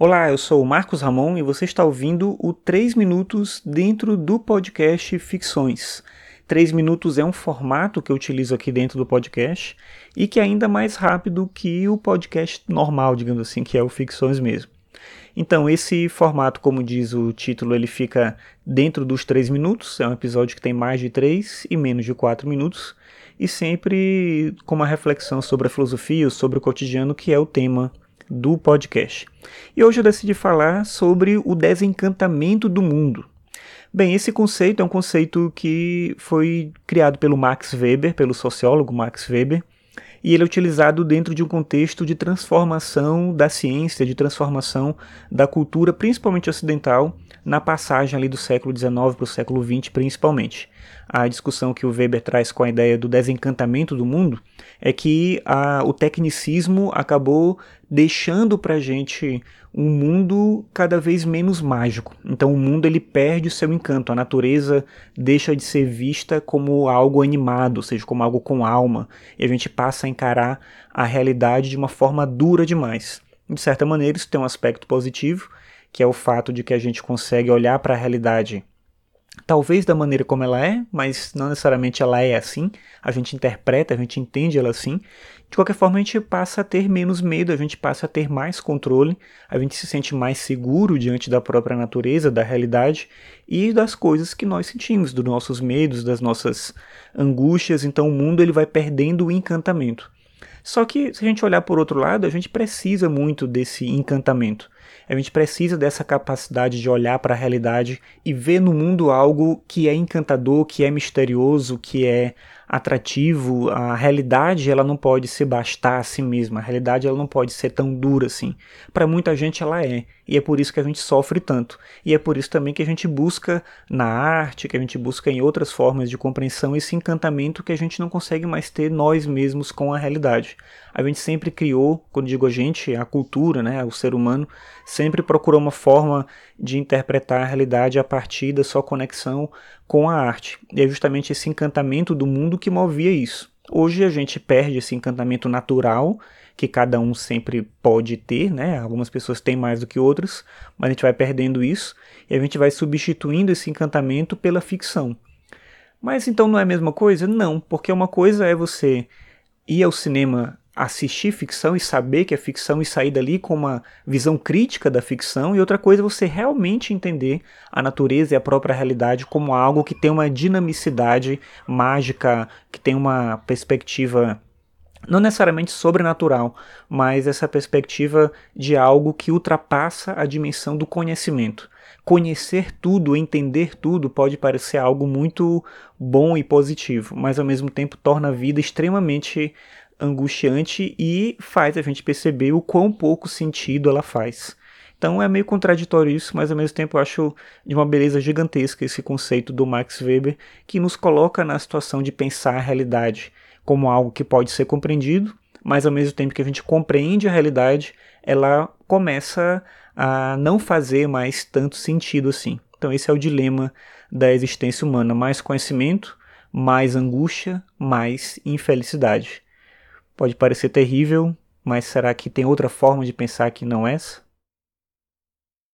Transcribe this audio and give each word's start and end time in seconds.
Olá, 0.00 0.30
eu 0.30 0.38
sou 0.38 0.62
o 0.62 0.64
Marcos 0.64 1.02
Ramon 1.02 1.36
e 1.36 1.42
você 1.42 1.64
está 1.64 1.82
ouvindo 1.84 2.36
o 2.38 2.52
3 2.52 2.94
Minutos 2.94 3.60
dentro 3.66 4.16
do 4.16 4.38
podcast 4.38 5.18
Ficções. 5.18 6.04
3 6.46 6.70
minutos 6.70 7.18
é 7.18 7.24
um 7.24 7.32
formato 7.32 8.00
que 8.00 8.12
eu 8.12 8.14
utilizo 8.14 8.54
aqui 8.54 8.70
dentro 8.70 8.96
do 8.96 9.04
podcast 9.04 9.76
e 10.16 10.28
que 10.28 10.38
é 10.38 10.44
ainda 10.44 10.68
mais 10.68 10.94
rápido 10.94 11.50
que 11.52 11.88
o 11.88 11.98
podcast 11.98 12.62
normal, 12.68 13.16
digamos 13.16 13.42
assim, 13.42 13.64
que 13.64 13.76
é 13.76 13.82
o 13.82 13.88
Ficções 13.88 14.38
mesmo. 14.38 14.70
Então, 15.36 15.68
esse 15.68 16.08
formato, 16.08 16.60
como 16.60 16.80
diz 16.80 17.12
o 17.12 17.32
título, 17.32 17.74
ele 17.74 17.88
fica 17.88 18.36
dentro 18.64 19.04
dos 19.04 19.24
3 19.24 19.50
minutos, 19.50 19.98
é 19.98 20.06
um 20.06 20.12
episódio 20.12 20.54
que 20.54 20.62
tem 20.62 20.72
mais 20.72 21.00
de 21.00 21.10
3 21.10 21.66
e 21.68 21.76
menos 21.76 22.04
de 22.04 22.14
4 22.14 22.48
minutos, 22.48 22.94
e 23.38 23.48
sempre 23.48 24.54
com 24.64 24.76
uma 24.76 24.86
reflexão 24.86 25.42
sobre 25.42 25.66
a 25.66 25.70
filosofia, 25.70 26.30
sobre 26.30 26.56
o 26.56 26.60
cotidiano, 26.60 27.16
que 27.16 27.32
é 27.32 27.38
o 27.38 27.44
tema 27.44 27.90
do 28.30 28.58
podcast. 28.58 29.26
E 29.76 29.82
hoje 29.82 30.00
eu 30.00 30.04
decidi 30.04 30.34
falar 30.34 30.84
sobre 30.84 31.38
o 31.38 31.54
desencantamento 31.54 32.68
do 32.68 32.82
mundo. 32.82 33.24
Bem, 33.92 34.14
esse 34.14 34.30
conceito 34.30 34.80
é 34.80 34.84
um 34.84 34.88
conceito 34.88 35.52
que 35.54 36.14
foi 36.18 36.72
criado 36.86 37.18
pelo 37.18 37.36
Max 37.36 37.72
Weber, 37.72 38.14
pelo 38.14 38.34
sociólogo 38.34 38.92
Max 38.92 39.28
Weber, 39.28 39.62
e 40.22 40.34
ele 40.34 40.42
é 40.42 40.46
utilizado 40.46 41.04
dentro 41.04 41.34
de 41.34 41.42
um 41.42 41.48
contexto 41.48 42.04
de 42.04 42.14
transformação 42.14 43.32
da 43.34 43.48
ciência, 43.48 44.04
de 44.04 44.14
transformação 44.14 44.96
da 45.30 45.46
cultura, 45.46 45.92
principalmente 45.92 46.50
ocidental, 46.50 47.16
na 47.44 47.60
passagem 47.60 48.16
ali 48.16 48.28
do 48.28 48.36
século 48.36 48.76
XIX 48.76 48.92
para 49.14 49.24
o 49.24 49.26
século 49.26 49.64
XX, 49.64 49.88
principalmente. 49.88 50.68
A 51.08 51.26
discussão 51.26 51.72
que 51.72 51.86
o 51.86 51.90
Weber 51.90 52.20
traz 52.20 52.52
com 52.52 52.62
a 52.62 52.68
ideia 52.68 52.98
do 52.98 53.08
desencantamento 53.08 53.96
do 53.96 54.04
mundo 54.04 54.40
é 54.80 54.92
que 54.92 55.40
a, 55.44 55.82
o 55.82 55.92
tecnicismo 55.92 56.90
acabou 56.94 57.58
deixando 57.90 58.58
para 58.58 58.74
a 58.74 58.80
gente 58.80 59.42
um 59.74 59.88
mundo 59.88 60.64
cada 60.74 61.00
vez 61.00 61.24
menos 61.24 61.60
mágico. 61.60 62.14
Então 62.24 62.52
o 62.52 62.56
mundo 62.56 62.86
ele 62.86 63.00
perde 63.00 63.48
o 63.48 63.50
seu 63.50 63.72
encanto, 63.72 64.12
a 64.12 64.14
natureza 64.14 64.84
deixa 65.16 65.54
de 65.54 65.62
ser 65.62 65.84
vista 65.84 66.40
como 66.40 66.88
algo 66.88 67.22
animado, 67.22 67.78
ou 67.78 67.82
seja, 67.82 68.04
como 68.04 68.22
algo 68.22 68.40
com 68.40 68.64
alma, 68.64 69.08
e 69.38 69.44
a 69.44 69.48
gente 69.48 69.68
passa 69.68 70.07
encarar 70.08 70.60
a 70.92 71.04
realidade 71.04 71.70
de 71.70 71.76
uma 71.76 71.88
forma 71.88 72.26
dura 72.26 72.66
demais. 72.66 73.22
De 73.48 73.60
certa 73.60 73.86
maneira, 73.86 74.16
isso 74.16 74.28
tem 74.28 74.40
um 74.40 74.44
aspecto 74.44 74.86
positivo, 74.86 75.48
que 75.92 76.02
é 76.02 76.06
o 76.06 76.12
fato 76.12 76.52
de 76.52 76.62
que 76.62 76.74
a 76.74 76.78
gente 76.78 77.02
consegue 77.02 77.50
olhar 77.50 77.78
para 77.78 77.94
a 77.94 77.96
realidade 77.96 78.64
talvez 79.46 79.84
da 79.84 79.94
maneira 79.94 80.24
como 80.24 80.44
ela 80.44 80.64
é, 80.64 80.82
mas 80.90 81.32
não 81.34 81.48
necessariamente 81.48 82.02
ela 82.02 82.20
é 82.20 82.36
assim. 82.36 82.70
A 83.02 83.10
gente 83.10 83.34
interpreta, 83.34 83.94
a 83.94 83.96
gente 83.96 84.20
entende 84.20 84.58
ela 84.58 84.70
assim. 84.70 85.00
De 85.50 85.56
qualquer 85.56 85.74
forma, 85.74 85.96
a 85.96 85.98
gente 86.00 86.20
passa 86.20 86.60
a 86.60 86.64
ter 86.64 86.88
menos 86.88 87.22
medo, 87.22 87.52
a 87.52 87.56
gente 87.56 87.76
passa 87.76 88.04
a 88.04 88.08
ter 88.08 88.28
mais 88.28 88.60
controle, 88.60 89.16
a 89.48 89.58
gente 89.58 89.74
se 89.74 89.86
sente 89.86 90.14
mais 90.14 90.38
seguro 90.38 90.98
diante 90.98 91.30
da 91.30 91.40
própria 91.40 91.76
natureza, 91.76 92.30
da 92.30 92.42
realidade 92.42 93.08
e 93.48 93.72
das 93.72 93.94
coisas 93.94 94.34
que 94.34 94.44
nós 94.44 94.66
sentimos, 94.66 95.12
dos 95.12 95.24
nossos 95.24 95.60
medos, 95.60 96.04
das 96.04 96.20
nossas 96.20 96.74
angústias. 97.16 97.82
Então, 97.82 98.08
o 98.08 98.12
mundo 98.12 98.42
ele 98.42 98.52
vai 98.52 98.66
perdendo 98.66 99.26
o 99.26 99.30
encantamento. 99.30 100.10
Só 100.62 100.84
que, 100.84 101.14
se 101.14 101.24
a 101.24 101.28
gente 101.28 101.42
olhar 101.44 101.62
por 101.62 101.78
outro 101.78 101.98
lado, 101.98 102.26
a 102.26 102.30
gente 102.30 102.48
precisa 102.48 103.08
muito 103.08 103.46
desse 103.46 103.86
encantamento. 103.86 104.70
A 105.08 105.14
gente 105.16 105.30
precisa 105.30 105.76
dessa 105.76 106.04
capacidade 106.04 106.80
de 106.80 106.90
olhar 106.90 107.18
para 107.18 107.34
a 107.34 107.36
realidade 107.36 108.00
e 108.24 108.34
ver 108.34 108.60
no 108.60 108.74
mundo 108.74 109.10
algo 109.10 109.64
que 109.66 109.88
é 109.88 109.94
encantador, 109.94 110.66
que 110.66 110.84
é 110.84 110.90
misterioso, 110.90 111.78
que 111.78 112.06
é 112.06 112.34
atrativo. 112.68 113.70
A 113.70 113.94
realidade 113.94 114.70
ela 114.70 114.84
não 114.84 114.96
pode 114.96 115.26
se 115.26 115.44
bastar 115.44 115.98
a 115.98 116.02
si 116.02 116.20
mesma. 116.20 116.60
A 116.60 116.62
realidade 116.62 117.06
ela 117.06 117.16
não 117.16 117.26
pode 117.26 117.52
ser 117.52 117.70
tão 117.70 117.94
dura 117.94 118.26
assim. 118.26 118.54
Para 118.92 119.06
muita 119.06 119.34
gente 119.34 119.62
ela 119.62 119.82
é, 119.84 120.04
e 120.26 120.36
é 120.36 120.40
por 120.42 120.60
isso 120.60 120.72
que 120.72 120.78
a 120.78 120.82
gente 120.82 120.98
sofre 120.98 121.40
tanto. 121.40 121.78
E 122.04 122.12
é 122.12 122.18
por 122.18 122.36
isso 122.36 122.50
também 122.50 122.74
que 122.74 122.82
a 122.82 122.86
gente 122.86 123.08
busca 123.08 123.64
na 123.88 124.04
arte, 124.04 124.68
que 124.68 124.76
a 124.76 124.80
gente 124.80 124.98
busca 124.98 125.30
em 125.30 125.40
outras 125.40 125.72
formas 125.72 126.10
de 126.10 126.18
compreensão 126.18 126.76
esse 126.76 126.94
encantamento 126.94 127.62
que 127.62 127.72
a 127.72 127.78
gente 127.78 127.98
não 127.98 128.10
consegue 128.10 128.44
mais 128.44 128.68
ter 128.68 128.90
nós 128.90 129.26
mesmos 129.26 129.72
com 129.72 129.94
a 129.94 129.98
realidade. 129.98 130.56
A 130.92 131.02
gente 131.02 131.18
sempre 131.18 131.50
criou, 131.50 132.04
quando 132.12 132.26
digo 132.26 132.44
a 132.44 132.50
gente, 132.50 132.94
a 132.94 133.04
cultura, 133.04 133.62
né, 133.62 133.82
o 133.84 133.90
ser 133.90 134.14
humano, 134.14 134.46
sempre 134.84 135.22
procurou 135.22 135.60
uma 135.60 135.70
forma 135.70 136.26
de 136.58 136.76
interpretar 136.76 137.40
a 137.40 137.44
realidade 137.44 137.98
a 137.98 138.04
partir 138.04 138.52
da 138.52 138.64
sua 138.64 138.82
conexão 138.82 139.48
com 139.88 140.08
a 140.08 140.14
arte. 140.14 140.58
E 140.72 140.82
é 140.82 140.86
justamente 140.86 141.32
esse 141.32 141.48
encantamento 141.48 142.14
do 142.14 142.26
mundo 142.26 142.58
que 142.58 142.70
movia 142.70 143.10
isso. 143.10 143.50
Hoje 143.70 144.04
a 144.04 144.10
gente 144.10 144.38
perde 144.38 144.78
esse 144.78 144.94
encantamento 144.94 145.48
natural 145.48 146.20
que 146.56 146.68
cada 146.68 146.98
um 146.98 147.14
sempre 147.14 147.62
pode 147.80 148.16
ter, 148.16 148.52
né? 148.52 148.78
Algumas 148.78 149.08
pessoas 149.08 149.40
têm 149.40 149.56
mais 149.56 149.80
do 149.80 149.86
que 149.86 149.98
outras, 149.98 150.44
mas 150.76 150.88
a 150.88 150.90
gente 150.90 151.02
vai 151.02 151.12
perdendo 151.12 151.62
isso 151.62 151.94
e 152.28 152.34
a 152.34 152.40
gente 152.40 152.58
vai 152.58 152.70
substituindo 152.70 153.52
esse 153.52 153.70
encantamento 153.70 154.36
pela 154.36 154.60
ficção. 154.60 155.16
Mas 156.02 156.28
então 156.28 156.48
não 156.48 156.58
é 156.58 156.62
a 156.62 156.66
mesma 156.66 156.92
coisa? 156.92 157.26
Não, 157.26 157.60
porque 157.60 157.90
uma 157.90 158.08
coisa 158.08 158.46
é 158.46 158.54
você 158.54 159.06
ir 159.66 159.82
ao 159.82 159.92
cinema 159.92 160.58
assistir 160.84 161.32
ficção 161.32 161.74
e 161.74 161.80
saber 161.80 162.24
que 162.24 162.34
é 162.34 162.36
ficção 162.36 162.80
e 162.80 162.84
sair 162.84 163.10
dali 163.10 163.38
com 163.38 163.54
uma 163.54 163.82
visão 164.06 164.38
crítica 164.38 164.90
da 164.90 165.02
ficção, 165.02 165.54
e 165.54 165.60
outra 165.60 165.76
coisa 165.76 166.00
é 166.00 166.04
você 166.04 166.26
realmente 166.26 166.94
entender 166.94 167.40
a 167.70 167.82
natureza 167.82 168.34
e 168.34 168.36
a 168.36 168.40
própria 168.40 168.74
realidade 168.74 169.26
como 169.26 169.52
algo 169.52 169.84
que 169.84 169.94
tem 169.94 170.10
uma 170.10 170.30
dinamicidade 170.30 171.40
mágica, 171.66 172.48
que 172.70 172.78
tem 172.80 172.94
uma 172.94 173.38
perspectiva 173.38 174.40
não 175.06 175.20
necessariamente 175.20 175.70
sobrenatural, 175.70 176.56
mas 176.88 177.26
essa 177.26 177.46
perspectiva 177.46 178.32
de 178.54 178.76
algo 178.76 179.14
que 179.14 179.30
ultrapassa 179.30 180.14
a 180.16 180.26
dimensão 180.26 180.76
do 180.76 180.86
conhecimento. 180.86 181.70
Conhecer 182.04 182.72
tudo, 182.72 183.16
entender 183.16 183.76
tudo 183.76 184.08
pode 184.08 184.36
parecer 184.36 184.78
algo 184.78 185.06
muito 185.06 185.64
bom 185.98 186.36
e 186.36 186.42
positivo, 186.42 187.14
mas 187.16 187.38
ao 187.38 187.44
mesmo 187.44 187.70
tempo 187.70 187.96
torna 187.96 188.28
a 188.28 188.32
vida 188.32 188.60
extremamente 188.60 189.54
angustiante 190.00 190.94
e 190.98 191.36
faz 191.40 191.76
a 191.76 191.82
gente 191.82 192.02
perceber 192.02 192.52
o 192.52 192.62
quão 192.62 192.92
pouco 192.92 193.28
sentido 193.28 193.90
ela 193.90 194.02
faz. 194.02 194.56
Então 194.96 195.22
é 195.22 195.28
meio 195.28 195.44
contraditório 195.44 196.10
isso, 196.10 196.36
mas 196.36 196.50
ao 196.50 196.56
mesmo 196.56 196.74
tempo 196.74 196.96
eu 196.96 197.00
acho 197.00 197.34
de 197.64 197.74
uma 197.74 197.86
beleza 197.86 198.20
gigantesca 198.20 198.84
esse 198.84 199.00
conceito 199.00 199.52
do 199.52 199.64
Max 199.64 200.00
Weber, 200.00 200.36
que 200.66 200.80
nos 200.80 200.96
coloca 200.96 201.44
na 201.44 201.58
situação 201.58 202.02
de 202.02 202.10
pensar 202.10 202.56
a 202.56 202.60
realidade 202.60 203.32
como 203.64 203.88
algo 203.88 204.10
que 204.10 204.24
pode 204.24 204.50
ser 204.50 204.64
compreendido, 204.64 205.36
mas 205.62 205.86
ao 205.86 205.92
mesmo 205.92 206.12
tempo 206.14 206.34
que 206.34 206.42
a 206.42 206.44
gente 206.44 206.62
compreende 206.62 207.28
a 207.28 207.30
realidade, 207.30 207.94
ela 208.22 208.68
começa 208.88 209.62
a 209.94 210.36
não 210.36 210.58
fazer 210.58 211.06
mais 211.06 211.44
tanto 211.44 211.76
sentido 211.76 212.30
assim. 212.30 212.58
Então 212.76 212.92
esse 212.92 213.10
é 213.10 213.12
o 213.12 213.18
dilema 213.18 213.72
da 214.10 214.32
existência 214.32 214.86
humana: 214.86 215.14
mais 215.14 215.40
conhecimento, 215.40 216.16
mais 216.52 216.96
angústia, 216.96 217.62
mais 217.78 218.40
infelicidade. 218.44 219.42
Pode 220.18 220.34
parecer 220.34 220.68
terrível, 220.68 221.32
mas 221.62 221.84
será 221.84 222.12
que 222.12 222.28
tem 222.28 222.44
outra 222.44 222.68
forma 222.68 223.04
de 223.04 223.12
pensar 223.12 223.52
que 223.52 223.64
não 223.64 223.86
essa? 223.86 224.20